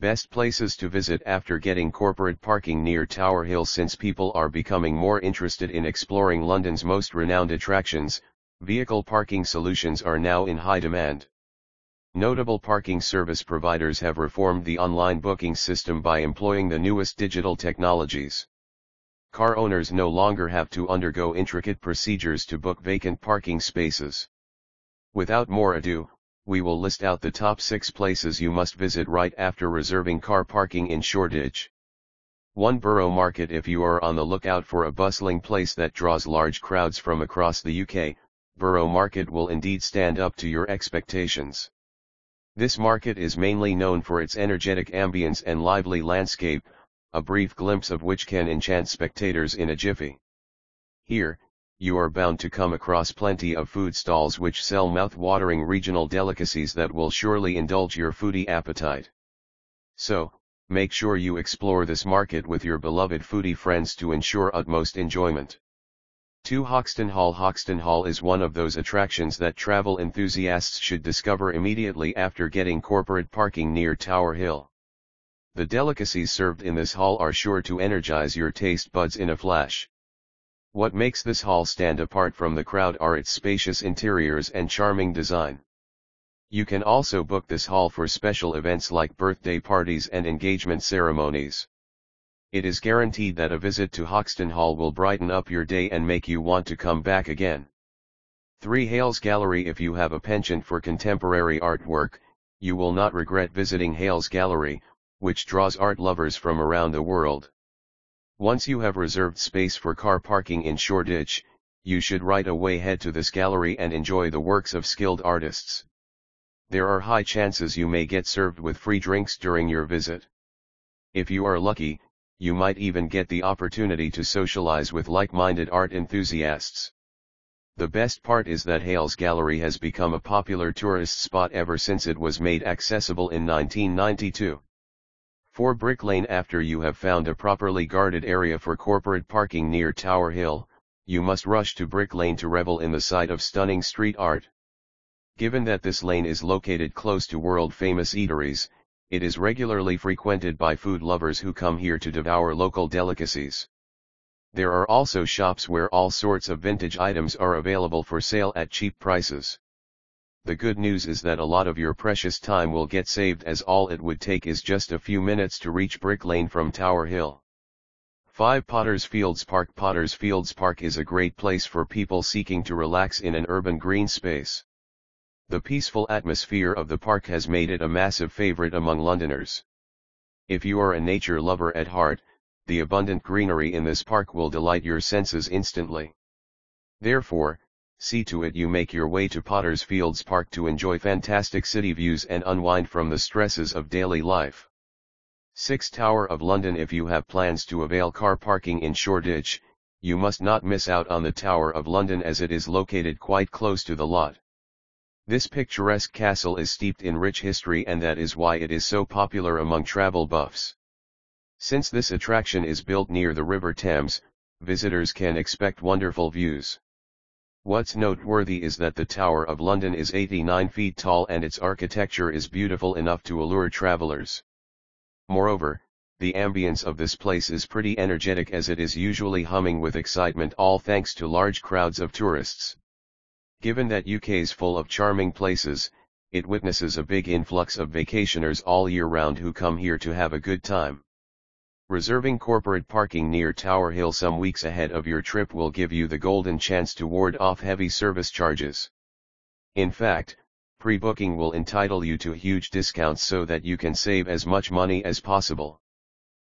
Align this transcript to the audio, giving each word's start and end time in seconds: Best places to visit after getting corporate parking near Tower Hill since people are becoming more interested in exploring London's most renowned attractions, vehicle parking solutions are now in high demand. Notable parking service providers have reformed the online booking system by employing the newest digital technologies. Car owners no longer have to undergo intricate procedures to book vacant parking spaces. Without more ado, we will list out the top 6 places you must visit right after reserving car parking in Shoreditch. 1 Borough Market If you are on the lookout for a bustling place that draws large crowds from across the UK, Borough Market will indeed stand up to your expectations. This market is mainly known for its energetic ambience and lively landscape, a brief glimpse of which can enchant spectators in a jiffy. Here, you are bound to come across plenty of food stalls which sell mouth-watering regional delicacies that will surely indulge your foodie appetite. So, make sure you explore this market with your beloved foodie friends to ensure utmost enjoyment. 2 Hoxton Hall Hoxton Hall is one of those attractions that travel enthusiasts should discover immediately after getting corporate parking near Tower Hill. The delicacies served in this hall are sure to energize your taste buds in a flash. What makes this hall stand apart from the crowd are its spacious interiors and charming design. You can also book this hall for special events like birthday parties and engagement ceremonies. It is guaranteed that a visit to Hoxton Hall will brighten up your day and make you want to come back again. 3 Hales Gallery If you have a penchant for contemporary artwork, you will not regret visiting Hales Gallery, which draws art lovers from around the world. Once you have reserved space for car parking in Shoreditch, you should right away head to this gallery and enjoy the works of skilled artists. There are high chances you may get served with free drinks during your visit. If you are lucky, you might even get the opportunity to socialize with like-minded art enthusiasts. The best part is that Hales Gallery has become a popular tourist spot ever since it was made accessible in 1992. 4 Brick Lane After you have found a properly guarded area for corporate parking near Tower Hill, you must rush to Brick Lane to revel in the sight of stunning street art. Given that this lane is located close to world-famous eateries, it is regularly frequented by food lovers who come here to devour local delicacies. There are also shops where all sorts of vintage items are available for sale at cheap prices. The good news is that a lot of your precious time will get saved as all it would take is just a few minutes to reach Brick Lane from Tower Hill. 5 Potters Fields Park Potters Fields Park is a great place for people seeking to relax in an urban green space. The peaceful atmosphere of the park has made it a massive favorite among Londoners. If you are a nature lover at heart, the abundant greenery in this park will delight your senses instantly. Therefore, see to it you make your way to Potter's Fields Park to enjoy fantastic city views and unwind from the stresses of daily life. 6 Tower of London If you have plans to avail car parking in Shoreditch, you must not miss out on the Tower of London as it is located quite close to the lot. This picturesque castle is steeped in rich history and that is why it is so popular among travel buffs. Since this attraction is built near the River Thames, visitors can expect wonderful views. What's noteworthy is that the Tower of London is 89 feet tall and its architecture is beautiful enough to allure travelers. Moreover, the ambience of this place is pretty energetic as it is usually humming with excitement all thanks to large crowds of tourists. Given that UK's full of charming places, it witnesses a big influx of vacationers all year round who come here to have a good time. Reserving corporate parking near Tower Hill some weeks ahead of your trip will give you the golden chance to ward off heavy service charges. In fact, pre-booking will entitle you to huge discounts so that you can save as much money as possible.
Best 0.00 0.30
places 0.30 0.76
to 0.76 0.88
visit 0.88 1.20
after 1.26 1.58
getting 1.58 1.90
corporate 1.90 2.40
parking 2.40 2.84
near 2.84 3.04
Tower 3.04 3.42
Hill 3.42 3.64
since 3.64 3.96
people 3.96 4.30
are 4.36 4.48
becoming 4.48 4.94
more 4.94 5.18
interested 5.18 5.72
in 5.72 5.84
exploring 5.84 6.40
London's 6.40 6.84
most 6.84 7.14
renowned 7.14 7.50
attractions, 7.50 8.22
vehicle 8.60 9.02
parking 9.02 9.44
solutions 9.44 10.00
are 10.00 10.20
now 10.20 10.46
in 10.46 10.56
high 10.56 10.78
demand. 10.78 11.26
Notable 12.14 12.60
parking 12.60 13.00
service 13.00 13.42
providers 13.42 13.98
have 13.98 14.18
reformed 14.18 14.64
the 14.64 14.78
online 14.78 15.18
booking 15.18 15.56
system 15.56 16.00
by 16.00 16.20
employing 16.20 16.68
the 16.68 16.78
newest 16.78 17.16
digital 17.16 17.56
technologies. 17.56 18.46
Car 19.32 19.56
owners 19.56 19.90
no 19.90 20.08
longer 20.08 20.46
have 20.46 20.70
to 20.70 20.88
undergo 20.88 21.34
intricate 21.34 21.80
procedures 21.80 22.46
to 22.46 22.56
book 22.56 22.80
vacant 22.80 23.20
parking 23.20 23.58
spaces. 23.58 24.28
Without 25.12 25.48
more 25.48 25.74
ado, 25.74 26.08
we 26.48 26.62
will 26.62 26.80
list 26.80 27.04
out 27.04 27.20
the 27.20 27.30
top 27.30 27.60
6 27.60 27.90
places 27.90 28.40
you 28.40 28.50
must 28.50 28.74
visit 28.74 29.06
right 29.06 29.34
after 29.36 29.68
reserving 29.68 30.18
car 30.18 30.46
parking 30.46 30.86
in 30.86 31.02
Shoreditch. 31.02 31.70
1 32.54 32.78
Borough 32.78 33.10
Market 33.10 33.52
If 33.52 33.68
you 33.68 33.82
are 33.82 34.02
on 34.02 34.16
the 34.16 34.24
lookout 34.24 34.64
for 34.64 34.84
a 34.84 34.90
bustling 34.90 35.42
place 35.42 35.74
that 35.74 35.92
draws 35.92 36.26
large 36.26 36.62
crowds 36.62 36.96
from 36.96 37.20
across 37.20 37.60
the 37.60 37.82
UK, 37.82 38.16
Borough 38.56 38.88
Market 38.88 39.28
will 39.28 39.48
indeed 39.48 39.82
stand 39.82 40.18
up 40.18 40.36
to 40.36 40.48
your 40.48 40.70
expectations. 40.70 41.70
This 42.56 42.78
market 42.78 43.18
is 43.18 43.36
mainly 43.36 43.74
known 43.74 44.00
for 44.00 44.22
its 44.22 44.38
energetic 44.38 44.88
ambience 44.92 45.42
and 45.44 45.62
lively 45.62 46.00
landscape, 46.00 46.66
a 47.12 47.20
brief 47.20 47.54
glimpse 47.54 47.90
of 47.90 48.02
which 48.02 48.26
can 48.26 48.48
enchant 48.48 48.88
spectators 48.88 49.54
in 49.54 49.68
a 49.68 49.76
jiffy. 49.76 50.18
Here, 51.04 51.38
you 51.80 51.96
are 51.96 52.10
bound 52.10 52.40
to 52.40 52.50
come 52.50 52.72
across 52.72 53.12
plenty 53.12 53.54
of 53.54 53.68
food 53.68 53.94
stalls 53.94 54.40
which 54.40 54.64
sell 54.64 54.88
mouth-watering 54.88 55.62
regional 55.62 56.08
delicacies 56.08 56.72
that 56.72 56.92
will 56.92 57.08
surely 57.08 57.56
indulge 57.56 57.96
your 57.96 58.10
foodie 58.10 58.48
appetite. 58.48 59.08
So, 59.94 60.32
make 60.68 60.90
sure 60.90 61.16
you 61.16 61.36
explore 61.36 61.86
this 61.86 62.04
market 62.04 62.48
with 62.48 62.64
your 62.64 62.78
beloved 62.78 63.22
foodie 63.22 63.56
friends 63.56 63.94
to 63.96 64.10
ensure 64.10 64.50
utmost 64.56 64.96
enjoyment. 64.96 65.60
2 66.42 66.64
Hoxton 66.64 67.08
Hall 67.08 67.32
Hoxton 67.32 67.78
Hall 67.78 68.06
is 68.06 68.22
one 68.22 68.42
of 68.42 68.54
those 68.54 68.76
attractions 68.76 69.38
that 69.38 69.54
travel 69.54 69.98
enthusiasts 69.98 70.78
should 70.78 71.04
discover 71.04 71.52
immediately 71.52 72.16
after 72.16 72.48
getting 72.48 72.82
corporate 72.82 73.30
parking 73.30 73.72
near 73.72 73.94
Tower 73.94 74.34
Hill. 74.34 74.68
The 75.54 75.66
delicacies 75.66 76.32
served 76.32 76.62
in 76.62 76.74
this 76.74 76.92
hall 76.92 77.18
are 77.18 77.32
sure 77.32 77.62
to 77.62 77.78
energize 77.78 78.34
your 78.34 78.50
taste 78.50 78.90
buds 78.90 79.14
in 79.16 79.30
a 79.30 79.36
flash. 79.36 79.88
What 80.72 80.94
makes 80.94 81.22
this 81.22 81.40
hall 81.40 81.64
stand 81.64 81.98
apart 81.98 82.34
from 82.34 82.54
the 82.54 82.62
crowd 82.62 82.98
are 83.00 83.16
its 83.16 83.30
spacious 83.30 83.80
interiors 83.80 84.50
and 84.50 84.68
charming 84.68 85.14
design. 85.14 85.60
You 86.50 86.66
can 86.66 86.82
also 86.82 87.24
book 87.24 87.46
this 87.46 87.64
hall 87.66 87.88
for 87.88 88.06
special 88.06 88.54
events 88.54 88.92
like 88.92 89.16
birthday 89.16 89.60
parties 89.60 90.08
and 90.08 90.26
engagement 90.26 90.82
ceremonies. 90.82 91.66
It 92.52 92.66
is 92.66 92.80
guaranteed 92.80 93.36
that 93.36 93.50
a 93.50 93.58
visit 93.58 93.92
to 93.92 94.04
Hoxton 94.04 94.50
Hall 94.50 94.76
will 94.76 94.92
brighten 94.92 95.30
up 95.30 95.50
your 95.50 95.64
day 95.64 95.90
and 95.90 96.06
make 96.06 96.28
you 96.28 96.40
want 96.40 96.66
to 96.66 96.76
come 96.76 97.00
back 97.00 97.28
again. 97.28 97.66
3 98.60 98.86
Hales 98.86 99.18
Gallery 99.18 99.66
If 99.66 99.80
you 99.80 99.94
have 99.94 100.12
a 100.12 100.20
penchant 100.20 100.64
for 100.64 100.80
contemporary 100.80 101.60
artwork, 101.60 102.18
you 102.60 102.76
will 102.76 102.92
not 102.92 103.14
regret 103.14 103.52
visiting 103.52 103.94
Hales 103.94 104.28
Gallery, 104.28 104.82
which 105.18 105.46
draws 105.46 105.76
art 105.76 105.98
lovers 105.98 106.36
from 106.36 106.60
around 106.60 106.92
the 106.92 107.02
world. 107.02 107.50
Once 108.40 108.68
you 108.68 108.78
have 108.78 108.96
reserved 108.96 109.36
space 109.36 109.74
for 109.74 109.96
car 109.96 110.20
parking 110.20 110.62
in 110.62 110.76
Shoreditch, 110.76 111.42
you 111.82 112.00
should 112.00 112.22
right 112.22 112.46
away 112.46 112.78
head 112.78 113.00
to 113.00 113.10
this 113.10 113.32
gallery 113.32 113.76
and 113.80 113.92
enjoy 113.92 114.30
the 114.30 114.38
works 114.38 114.74
of 114.74 114.86
skilled 114.86 115.20
artists. 115.24 115.84
There 116.70 116.86
are 116.86 117.00
high 117.00 117.24
chances 117.24 117.76
you 117.76 117.88
may 117.88 118.06
get 118.06 118.28
served 118.28 118.60
with 118.60 118.78
free 118.78 119.00
drinks 119.00 119.36
during 119.36 119.68
your 119.68 119.86
visit. 119.86 120.24
If 121.14 121.32
you 121.32 121.46
are 121.46 121.58
lucky, 121.58 121.98
you 122.38 122.54
might 122.54 122.78
even 122.78 123.08
get 123.08 123.28
the 123.28 123.42
opportunity 123.42 124.08
to 124.12 124.22
socialize 124.22 124.92
with 124.92 125.08
like-minded 125.08 125.68
art 125.70 125.92
enthusiasts. 125.92 126.92
The 127.76 127.88
best 127.88 128.22
part 128.22 128.46
is 128.46 128.62
that 128.62 128.82
Hales 128.82 129.16
Gallery 129.16 129.58
has 129.58 129.78
become 129.78 130.14
a 130.14 130.20
popular 130.20 130.70
tourist 130.70 131.18
spot 131.18 131.50
ever 131.50 131.76
since 131.76 132.06
it 132.06 132.16
was 132.16 132.40
made 132.40 132.62
accessible 132.62 133.30
in 133.30 133.44
1992. 133.44 134.60
4 135.58 135.74
Brick 135.74 136.04
Lane 136.04 136.24
After 136.26 136.62
you 136.62 136.82
have 136.82 136.96
found 136.96 137.26
a 137.26 137.34
properly 137.34 137.84
guarded 137.84 138.24
area 138.24 138.60
for 138.60 138.76
corporate 138.76 139.26
parking 139.26 139.68
near 139.68 139.92
Tower 139.92 140.30
Hill, 140.30 140.68
you 141.04 141.20
must 141.20 141.46
rush 141.46 141.74
to 141.74 141.86
Brick 141.88 142.14
Lane 142.14 142.36
to 142.36 142.46
revel 142.46 142.78
in 142.78 142.92
the 142.92 143.00
sight 143.00 143.28
of 143.28 143.42
stunning 143.42 143.82
street 143.82 144.14
art. 144.20 144.46
Given 145.36 145.64
that 145.64 145.82
this 145.82 146.04
lane 146.04 146.26
is 146.26 146.44
located 146.44 146.94
close 146.94 147.26
to 147.26 147.40
world-famous 147.40 148.14
eateries, 148.14 148.68
it 149.10 149.24
is 149.24 149.36
regularly 149.36 149.96
frequented 149.96 150.56
by 150.56 150.76
food 150.76 151.02
lovers 151.02 151.40
who 151.40 151.52
come 151.52 151.76
here 151.76 151.98
to 151.98 152.12
devour 152.12 152.54
local 152.54 152.86
delicacies. 152.86 153.66
There 154.52 154.70
are 154.70 154.88
also 154.88 155.24
shops 155.24 155.68
where 155.68 155.92
all 155.92 156.12
sorts 156.12 156.48
of 156.48 156.60
vintage 156.60 156.98
items 156.98 157.34
are 157.34 157.56
available 157.56 158.04
for 158.04 158.20
sale 158.20 158.52
at 158.54 158.70
cheap 158.70 158.96
prices. 159.00 159.58
The 160.44 160.56
good 160.56 160.78
news 160.78 161.06
is 161.06 161.20
that 161.22 161.38
a 161.38 161.44
lot 161.44 161.66
of 161.66 161.76
your 161.76 161.92
precious 161.92 162.40
time 162.40 162.72
will 162.72 162.86
get 162.86 163.06
saved 163.06 163.44
as 163.44 163.60
all 163.60 163.88
it 163.88 164.00
would 164.00 164.20
take 164.20 164.46
is 164.46 164.62
just 164.62 164.92
a 164.92 164.98
few 164.98 165.20
minutes 165.20 165.58
to 165.58 165.70
reach 165.70 166.00
Brick 166.00 166.24
Lane 166.24 166.48
from 166.48 166.72
Tower 166.72 167.04
Hill. 167.06 167.42
5 168.28 168.66
Potters 168.66 169.04
Fields 169.04 169.44
Park 169.44 169.74
Potters 169.74 170.14
Fields 170.14 170.52
Park 170.52 170.80
is 170.80 170.96
a 170.96 171.04
great 171.04 171.36
place 171.36 171.66
for 171.66 171.84
people 171.84 172.22
seeking 172.22 172.62
to 172.62 172.74
relax 172.76 173.20
in 173.20 173.34
an 173.34 173.44
urban 173.48 173.78
green 173.78 174.08
space. 174.08 174.64
The 175.48 175.60
peaceful 175.60 176.06
atmosphere 176.08 176.72
of 176.72 176.88
the 176.88 176.98
park 176.98 177.26
has 177.26 177.48
made 177.48 177.68
it 177.68 177.82
a 177.82 177.88
massive 177.88 178.32
favorite 178.32 178.74
among 178.74 179.00
Londoners. 179.00 179.64
If 180.46 180.64
you 180.64 180.78
are 180.80 180.92
a 180.92 181.00
nature 181.00 181.42
lover 181.42 181.76
at 181.76 181.88
heart, 181.88 182.22
the 182.66 182.80
abundant 182.80 183.22
greenery 183.22 183.74
in 183.74 183.84
this 183.84 184.02
park 184.02 184.34
will 184.34 184.50
delight 184.50 184.84
your 184.84 185.00
senses 185.00 185.48
instantly. 185.48 186.14
Therefore, 187.00 187.58
see 188.00 188.24
to 188.24 188.44
it 188.44 188.54
you 188.54 188.68
make 188.68 188.92
your 188.92 189.08
way 189.08 189.26
to 189.26 189.42
Potter's 189.42 189.82
Fields 189.82 190.22
Park 190.22 190.48
to 190.50 190.68
enjoy 190.68 190.98
fantastic 190.98 191.66
city 191.66 191.92
views 191.92 192.24
and 192.26 192.44
unwind 192.46 192.88
from 192.88 193.10
the 193.10 193.18
stresses 193.18 193.72
of 193.72 193.88
daily 193.90 194.22
life. 194.22 194.68
6 195.54 195.90
Tower 195.90 196.24
of 196.30 196.40
London 196.40 196.76
If 196.76 196.92
you 196.92 197.06
have 197.06 197.26
plans 197.26 197.64
to 197.66 197.82
avail 197.82 198.12
car 198.12 198.36
parking 198.36 198.78
in 198.78 198.94
Shoreditch, 198.94 199.60
you 200.00 200.16
must 200.16 200.40
not 200.40 200.62
miss 200.62 200.88
out 200.88 201.08
on 201.08 201.24
the 201.24 201.32
Tower 201.32 201.72
of 201.72 201.88
London 201.88 202.22
as 202.22 202.40
it 202.40 202.52
is 202.52 202.68
located 202.68 203.18
quite 203.18 203.50
close 203.50 203.82
to 203.82 203.96
the 203.96 204.06
lot. 204.06 204.38
This 205.26 205.48
picturesque 205.48 206.12
castle 206.12 206.56
is 206.56 206.70
steeped 206.70 207.02
in 207.02 207.18
rich 207.18 207.40
history 207.40 207.84
and 207.84 208.00
that 208.00 208.16
is 208.16 208.36
why 208.36 208.56
it 208.56 208.70
is 208.70 208.86
so 208.86 209.04
popular 209.04 209.58
among 209.58 209.82
travel 209.82 210.24
buffs. 210.24 210.76
Since 211.58 211.90
this 211.90 212.12
attraction 212.12 212.64
is 212.64 212.80
built 212.80 213.10
near 213.10 213.34
the 213.34 213.42
River 213.42 213.74
Thames, 213.74 214.22
visitors 214.60 215.12
can 215.12 215.36
expect 215.36 215.82
wonderful 215.82 216.30
views. 216.30 216.78
What's 217.68 217.94
noteworthy 217.94 218.62
is 218.62 218.78
that 218.78 218.94
the 218.94 219.04
Tower 219.04 219.44
of 219.44 219.60
London 219.60 219.92
is 219.92 220.14
89 220.14 220.70
feet 220.70 220.96
tall 220.96 221.26
and 221.28 221.44
its 221.44 221.58
architecture 221.58 222.30
is 222.30 222.48
beautiful 222.48 222.94
enough 222.94 223.22
to 223.24 223.42
allure 223.42 223.68
travelers. 223.68 224.42
Moreover, 225.28 225.82
the 226.18 226.32
ambience 226.32 226.82
of 226.82 226.96
this 226.96 227.14
place 227.14 227.50
is 227.50 227.66
pretty 227.66 227.98
energetic 227.98 228.52
as 228.52 228.70
it 228.70 228.80
is 228.80 228.96
usually 228.96 229.42
humming 229.42 229.82
with 229.82 229.96
excitement 229.96 230.54
all 230.56 230.78
thanks 230.78 231.12
to 231.16 231.28
large 231.28 231.60
crowds 231.60 232.00
of 232.00 232.10
tourists. 232.10 232.74
Given 233.60 233.88
that 233.88 234.08
UK's 234.08 234.50
full 234.50 234.78
of 234.78 234.88
charming 234.88 235.30
places, 235.32 235.90
it 236.32 236.46
witnesses 236.46 236.96
a 236.96 237.02
big 237.02 237.28
influx 237.28 237.76
of 237.76 237.90
vacationers 237.90 238.62
all 238.64 238.88
year 238.88 239.04
round 239.04 239.38
who 239.38 239.52
come 239.52 239.76
here 239.76 239.98
to 239.98 240.14
have 240.14 240.32
a 240.32 240.40
good 240.40 240.62
time. 240.62 241.04
Reserving 241.90 242.38
corporate 242.38 242.86
parking 242.86 243.30
near 243.30 243.50
Tower 243.54 243.90
Hill 243.90 244.12
some 244.12 244.38
weeks 244.38 244.64
ahead 244.64 244.92
of 244.92 245.06
your 245.06 245.22
trip 245.22 245.54
will 245.54 245.70
give 245.70 245.90
you 245.90 246.06
the 246.06 246.18
golden 246.18 246.58
chance 246.58 246.92
to 246.96 247.06
ward 247.06 247.34
off 247.38 247.60
heavy 247.60 247.88
service 247.88 248.30
charges. 248.30 248.90
In 249.74 249.90
fact, 249.90 250.36
pre-booking 250.78 251.34
will 251.34 251.52
entitle 251.52 252.04
you 252.04 252.18
to 252.18 252.32
huge 252.32 252.68
discounts 252.68 253.22
so 253.22 253.46
that 253.46 253.64
you 253.64 253.78
can 253.78 253.94
save 253.94 254.28
as 254.28 254.44
much 254.44 254.70
money 254.70 255.02
as 255.02 255.18
possible. 255.18 255.80